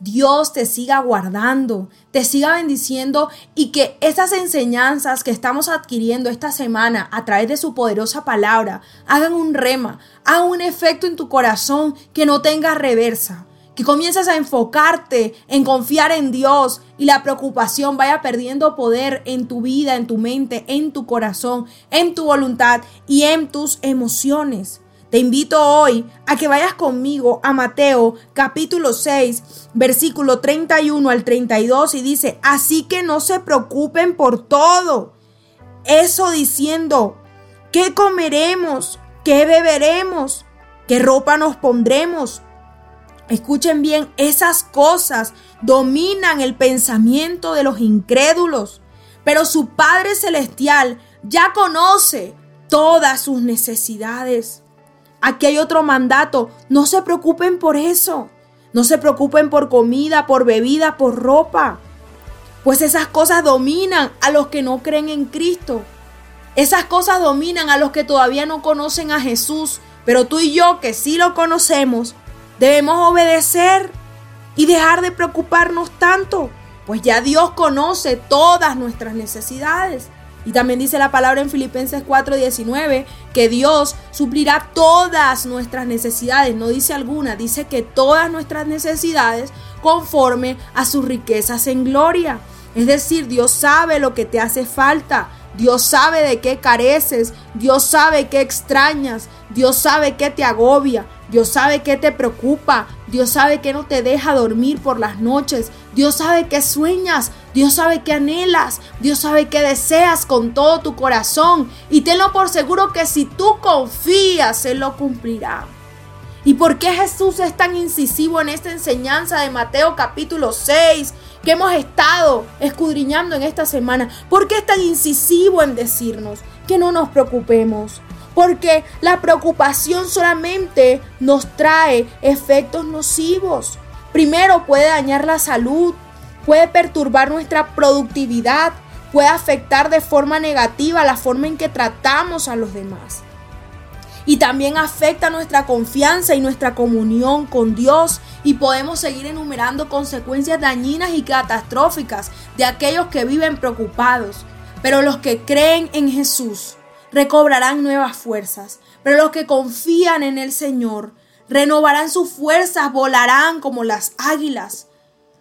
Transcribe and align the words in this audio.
Dios 0.00 0.54
te 0.54 0.64
siga 0.64 0.98
guardando, 1.00 1.90
te 2.10 2.24
siga 2.24 2.54
bendiciendo 2.54 3.28
y 3.54 3.70
que 3.70 3.98
esas 4.00 4.32
enseñanzas 4.32 5.22
que 5.22 5.30
estamos 5.30 5.68
adquiriendo 5.68 6.30
esta 6.30 6.52
semana 6.52 7.08
a 7.12 7.26
través 7.26 7.48
de 7.48 7.58
su 7.58 7.74
poderosa 7.74 8.24
palabra 8.24 8.80
hagan 9.06 9.34
un 9.34 9.52
rema, 9.52 9.98
hagan 10.24 10.48
un 10.48 10.62
efecto 10.62 11.06
en 11.06 11.16
tu 11.16 11.28
corazón 11.28 11.94
que 12.14 12.24
no 12.24 12.40
tenga 12.40 12.74
reversa, 12.74 13.44
que 13.74 13.84
comiences 13.84 14.26
a 14.26 14.36
enfocarte 14.36 15.34
en 15.48 15.64
confiar 15.64 16.12
en 16.12 16.32
Dios 16.32 16.80
y 16.96 17.04
la 17.04 17.22
preocupación 17.22 17.98
vaya 17.98 18.22
perdiendo 18.22 18.76
poder 18.76 19.20
en 19.26 19.48
tu 19.48 19.60
vida, 19.60 19.96
en 19.96 20.06
tu 20.06 20.16
mente, 20.16 20.64
en 20.66 20.92
tu 20.92 21.04
corazón, 21.04 21.66
en 21.90 22.14
tu 22.14 22.24
voluntad 22.24 22.80
y 23.06 23.24
en 23.24 23.48
tus 23.48 23.78
emociones. 23.82 24.80
Te 25.10 25.18
invito 25.18 25.60
hoy 25.60 26.08
a 26.28 26.36
que 26.36 26.46
vayas 26.46 26.74
conmigo 26.74 27.40
a 27.42 27.52
Mateo 27.52 28.14
capítulo 28.32 28.92
6, 28.92 29.70
versículo 29.74 30.38
31 30.38 31.10
al 31.10 31.24
32 31.24 31.94
y 31.94 32.02
dice, 32.02 32.38
así 32.42 32.84
que 32.84 33.02
no 33.02 33.18
se 33.18 33.40
preocupen 33.40 34.16
por 34.16 34.46
todo. 34.46 35.14
Eso 35.84 36.30
diciendo, 36.30 37.18
¿qué 37.72 37.92
comeremos? 37.92 39.00
¿Qué 39.24 39.46
beberemos? 39.46 40.44
¿Qué 40.86 41.00
ropa 41.00 41.36
nos 41.36 41.56
pondremos? 41.56 42.42
Escuchen 43.28 43.82
bien, 43.82 44.12
esas 44.16 44.62
cosas 44.62 45.34
dominan 45.60 46.40
el 46.40 46.54
pensamiento 46.54 47.54
de 47.54 47.64
los 47.64 47.80
incrédulos, 47.80 48.80
pero 49.24 49.44
su 49.44 49.70
Padre 49.70 50.14
Celestial 50.14 51.00
ya 51.24 51.52
conoce 51.52 52.36
todas 52.68 53.20
sus 53.22 53.42
necesidades. 53.42 54.62
Aquí 55.20 55.46
hay 55.46 55.58
otro 55.58 55.82
mandato. 55.82 56.50
No 56.68 56.86
se 56.86 57.02
preocupen 57.02 57.58
por 57.58 57.76
eso. 57.76 58.28
No 58.72 58.84
se 58.84 58.98
preocupen 58.98 59.50
por 59.50 59.68
comida, 59.68 60.26
por 60.26 60.44
bebida, 60.44 60.96
por 60.96 61.16
ropa. 61.16 61.78
Pues 62.64 62.82
esas 62.82 63.06
cosas 63.06 63.42
dominan 63.42 64.12
a 64.20 64.30
los 64.30 64.48
que 64.48 64.62
no 64.62 64.82
creen 64.82 65.08
en 65.08 65.24
Cristo. 65.24 65.82
Esas 66.56 66.84
cosas 66.84 67.20
dominan 67.20 67.70
a 67.70 67.78
los 67.78 67.90
que 67.90 68.04
todavía 68.04 68.46
no 68.46 68.62
conocen 68.62 69.12
a 69.12 69.20
Jesús. 69.20 69.80
Pero 70.04 70.26
tú 70.26 70.40
y 70.40 70.52
yo, 70.52 70.80
que 70.80 70.94
sí 70.94 71.16
lo 71.16 71.34
conocemos, 71.34 72.14
debemos 72.58 72.96
obedecer 73.10 73.90
y 74.56 74.66
dejar 74.66 75.00
de 75.02 75.10
preocuparnos 75.10 75.90
tanto. 75.98 76.50
Pues 76.86 77.02
ya 77.02 77.20
Dios 77.20 77.52
conoce 77.52 78.16
todas 78.16 78.76
nuestras 78.76 79.14
necesidades. 79.14 80.08
Y 80.44 80.52
también 80.52 80.78
dice 80.78 80.98
la 80.98 81.10
palabra 81.10 81.40
en 81.40 81.50
Filipenses 81.50 82.02
4:19 82.06 83.06
que 83.32 83.48
Dios 83.48 83.96
suplirá 84.10 84.70
todas 84.74 85.46
nuestras 85.46 85.86
necesidades, 85.86 86.54
no 86.54 86.68
dice 86.68 86.94
alguna, 86.94 87.36
dice 87.36 87.66
que 87.66 87.82
todas 87.82 88.30
nuestras 88.30 88.66
necesidades 88.66 89.52
conforme 89.82 90.56
a 90.74 90.84
sus 90.84 91.04
riquezas 91.04 91.66
en 91.66 91.84
gloria. 91.84 92.40
Es 92.74 92.86
decir, 92.86 93.26
Dios 93.26 93.50
sabe 93.50 93.98
lo 93.98 94.14
que 94.14 94.24
te 94.24 94.40
hace 94.40 94.64
falta, 94.64 95.28
Dios 95.56 95.82
sabe 95.82 96.22
de 96.22 96.40
qué 96.40 96.58
careces, 96.58 97.34
Dios 97.54 97.84
sabe 97.84 98.28
qué 98.28 98.40
extrañas, 98.40 99.28
Dios 99.50 99.76
sabe 99.76 100.16
qué 100.16 100.30
te 100.30 100.44
agobia, 100.44 101.06
Dios 101.30 101.48
sabe 101.48 101.82
qué 101.82 101.96
te 101.96 102.12
preocupa, 102.12 102.86
Dios 103.08 103.30
sabe 103.30 103.60
que 103.60 103.72
no 103.72 103.84
te 103.84 104.02
deja 104.02 104.34
dormir 104.34 104.80
por 104.80 105.00
las 105.00 105.18
noches, 105.20 105.72
Dios 105.94 106.16
sabe 106.16 106.46
qué 106.46 106.62
sueñas, 106.62 107.32
Dios 107.54 107.74
sabe 107.74 108.02
qué 108.02 108.12
anhelas, 108.12 108.80
Dios 109.00 109.18
sabe 109.20 109.48
qué 109.48 109.60
deseas 109.60 110.26
con 110.26 110.54
todo 110.54 110.80
tu 110.80 110.94
corazón 110.94 111.70
y 111.90 112.02
tenlo 112.02 112.32
por 112.32 112.48
seguro 112.48 112.92
que 112.92 113.06
si 113.06 113.24
tú 113.24 113.58
confías, 113.60 114.64
Él 114.66 114.78
lo 114.80 114.96
cumplirá. 114.96 115.66
¿Y 116.44 116.54
por 116.54 116.78
qué 116.78 116.92
Jesús 116.92 117.38
es 117.38 117.54
tan 117.54 117.76
incisivo 117.76 118.40
en 118.40 118.48
esta 118.48 118.70
enseñanza 118.70 119.40
de 119.40 119.50
Mateo 119.50 119.94
capítulo 119.94 120.52
6 120.52 121.12
que 121.42 121.50
hemos 121.52 121.72
estado 121.72 122.46
escudriñando 122.60 123.36
en 123.36 123.42
esta 123.42 123.66
semana? 123.66 124.08
¿Por 124.30 124.48
qué 124.48 124.58
es 124.58 124.66
tan 124.66 124.80
incisivo 124.80 125.62
en 125.62 125.74
decirnos 125.74 126.38
que 126.66 126.78
no 126.78 126.92
nos 126.92 127.10
preocupemos? 127.10 128.00
Porque 128.34 128.84
la 129.02 129.20
preocupación 129.20 130.08
solamente 130.08 131.02
nos 131.18 131.46
trae 131.56 132.08
efectos 132.22 132.86
nocivos. 132.86 133.78
Primero 134.12 134.64
puede 134.64 134.86
dañar 134.86 135.26
la 135.26 135.38
salud, 135.38 135.94
puede 136.50 136.66
perturbar 136.66 137.30
nuestra 137.30 137.76
productividad, 137.76 138.72
puede 139.12 139.28
afectar 139.28 139.88
de 139.88 140.00
forma 140.00 140.40
negativa 140.40 141.04
la 141.04 141.16
forma 141.16 141.46
en 141.46 141.56
que 141.56 141.68
tratamos 141.68 142.48
a 142.48 142.56
los 142.56 142.74
demás. 142.74 143.22
Y 144.26 144.38
también 144.38 144.76
afecta 144.76 145.30
nuestra 145.30 145.64
confianza 145.64 146.34
y 146.34 146.40
nuestra 146.40 146.74
comunión 146.74 147.46
con 147.46 147.76
Dios. 147.76 148.20
Y 148.42 148.54
podemos 148.54 148.98
seguir 148.98 149.26
enumerando 149.26 149.88
consecuencias 149.88 150.60
dañinas 150.60 151.10
y 151.14 151.22
catastróficas 151.22 152.32
de 152.56 152.64
aquellos 152.64 153.06
que 153.06 153.24
viven 153.24 153.56
preocupados. 153.56 154.44
Pero 154.82 155.02
los 155.02 155.18
que 155.18 155.42
creen 155.42 155.88
en 155.92 156.10
Jesús 156.10 156.74
recobrarán 157.12 157.84
nuevas 157.84 158.16
fuerzas. 158.16 158.80
Pero 159.04 159.18
los 159.18 159.30
que 159.30 159.46
confían 159.46 160.24
en 160.24 160.36
el 160.36 160.50
Señor 160.50 161.12
renovarán 161.48 162.10
sus 162.10 162.28
fuerzas, 162.32 162.92
volarán 162.92 163.60
como 163.60 163.84
las 163.84 164.14
águilas. 164.18 164.88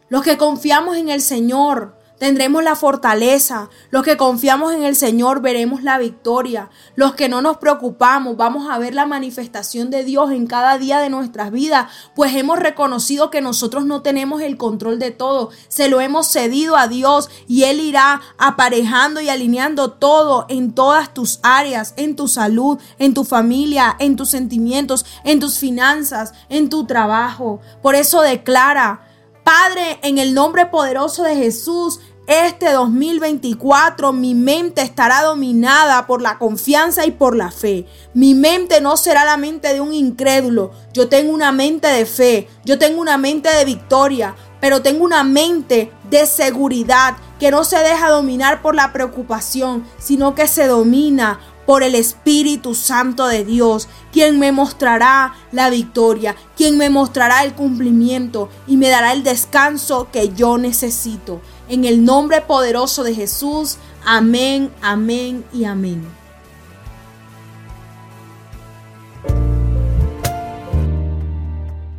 Los 0.09 0.24
que 0.24 0.38
confiamos 0.38 0.97
en 0.97 1.09
el 1.09 1.22
Señor 1.22 2.00
tendremos 2.20 2.64
la 2.64 2.75
fortaleza. 2.75 3.70
Los 3.90 4.03
que 4.03 4.18
confiamos 4.18 4.74
en 4.74 4.84
el 4.84 4.96
Señor 4.96 5.42
veremos 5.42 5.81
la 5.81 5.97
victoria. 5.97 6.70
Los 6.96 7.16
que 7.16 7.30
no 7.30 7.42
nos 7.42 7.58
preocupamos 7.58 8.38
vamos 8.38 8.69
a 8.69 8.78
ver 8.78 8.94
la 8.94 9.06
manifestación 9.06 9.90
de 9.90 10.03
Dios 10.03 10.31
en 10.31 10.46
cada 10.46 10.78
día 10.78 11.00
de 11.00 11.09
nuestras 11.09 11.52
vidas, 11.52 11.92
pues 12.16 12.36
hemos 12.36 12.59
reconocido 12.59 13.31
que 13.31 13.42
nosotros 13.42 13.86
no 13.86 14.02
tenemos 14.02 14.42
el 14.42 14.58
control 14.58 15.00
de 15.00 15.12
todo. 15.12 15.50
Se 15.69 15.90
lo 15.90 16.02
hemos 16.02 16.28
cedido 16.28 16.75
a 16.75 16.88
Dios 16.88 17.30
y 17.48 17.64
Él 17.64 17.80
irá 17.80 18.22
aparejando 18.38 19.22
y 19.22 19.30
alineando 19.30 19.92
todo 19.92 20.46
en 20.50 20.74
todas 20.74 21.14
tus 21.14 21.40
áreas, 21.42 21.94
en 21.96 22.16
tu 22.16 22.28
salud, 22.28 22.78
en 22.98 23.14
tu 23.14 23.24
familia, 23.24 23.96
en 24.00 24.16
tus 24.16 24.30
sentimientos, 24.30 25.06
en 25.24 25.40
tus 25.40 25.58
finanzas, 25.58 26.34
en 26.50 26.69
tu 26.69 26.86
trabajo. 26.86 27.62
Por 27.81 27.96
eso 27.96 28.22
declara, 28.22 29.09
Padre, 29.50 29.98
en 30.04 30.20
el 30.20 30.36
nombre 30.36 30.68
poderoso 30.68 31.24
de 31.24 31.36
Jesús, 31.36 32.02
este 32.28 32.72
2024 32.72 34.14
mi 34.14 34.36
mente 34.36 34.84
estará 34.84 35.24
dominada 35.24 36.06
por 36.06 36.22
la 36.22 36.38
confianza 36.38 37.08
y 37.08 37.10
por 37.10 37.36
la 37.36 37.50
fe. 37.50 37.88
Mi 38.14 38.36
mente 38.36 38.80
no 38.80 38.96
será 38.96 39.26
la 39.26 39.38
mente 39.38 39.74
de 39.74 39.82
un 39.82 39.92
incrédulo. 39.92 40.70
Yo 40.94 41.10
tengo 41.10 41.34
una 41.34 41.52
mente 41.52 41.88
de 41.88 42.06
fe, 42.06 42.48
yo 42.64 42.78
tengo 42.78 43.02
una 43.02 43.18
mente 43.18 43.50
de 43.50 43.66
victoria, 43.66 44.36
pero 44.62 44.84
tengo 44.84 45.04
una 45.04 45.24
mente 45.24 45.92
de 46.12 46.28
seguridad 46.28 47.16
que 47.40 47.50
no 47.50 47.64
se 47.64 47.80
deja 47.80 48.12
dominar 48.12 48.62
por 48.62 48.76
la 48.76 48.94
preocupación, 48.94 49.84
sino 49.98 50.36
que 50.36 50.48
se 50.48 50.68
domina 50.68 51.40
por 51.69 51.84
el 51.84 51.94
Espíritu 51.94 52.74
Santo 52.74 53.28
de 53.28 53.46
Dios, 53.46 53.90
quien 54.12 54.39
me 54.39 54.51
mostrará 54.51 55.36
la 55.51 55.69
victoria, 55.69 56.36
quien 56.57 56.80
me 56.80 56.89
mostrará 56.89 57.44
el 57.44 57.54
cumplimiento 57.54 58.50
y 58.66 58.75
me 58.75 58.89
dará 58.89 59.13
el 59.13 59.21
descanso 59.21 60.07
que 60.12 60.33
yo 60.33 60.57
necesito. 60.57 61.42
En 61.68 61.86
el 61.86 62.04
nombre 62.04 62.42
poderoso 62.42 63.04
de 63.04 63.13
Jesús. 63.13 63.77
Amén, 64.04 64.71
amén 64.81 65.45
y 65.54 65.66
amén. 65.66 66.04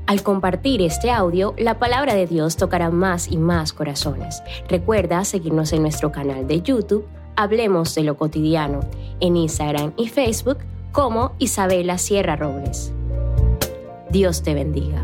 Al 0.08 0.25
compartir 0.25 0.82
este 0.82 1.12
audio, 1.12 1.55
la 1.56 1.78
palabra 1.78 2.16
de 2.16 2.26
Dios 2.26 2.56
tocará 2.56 2.90
más 2.90 3.28
y 3.28 3.37
más 3.37 3.73
corazones. 3.73 4.43
Recuerda 4.69 5.25
seguirnos 5.25 5.73
en 5.73 5.82
nuestro 5.82 6.11
canal 6.11 6.49
de 6.49 6.61
YouTube, 6.61 7.06
Hablemos 7.37 7.94
de 7.94 8.03
lo 8.03 8.17
cotidiano, 8.17 8.81
en 9.21 9.37
Instagram 9.37 9.93
y 9.97 10.09
Facebook 10.09 10.59
como 10.93 11.32
Isabela 11.38 11.99
Sierra 11.99 12.37
Robles. 12.37 12.93
Dios 14.11 14.43
te 14.43 14.55
bendiga. 14.55 15.03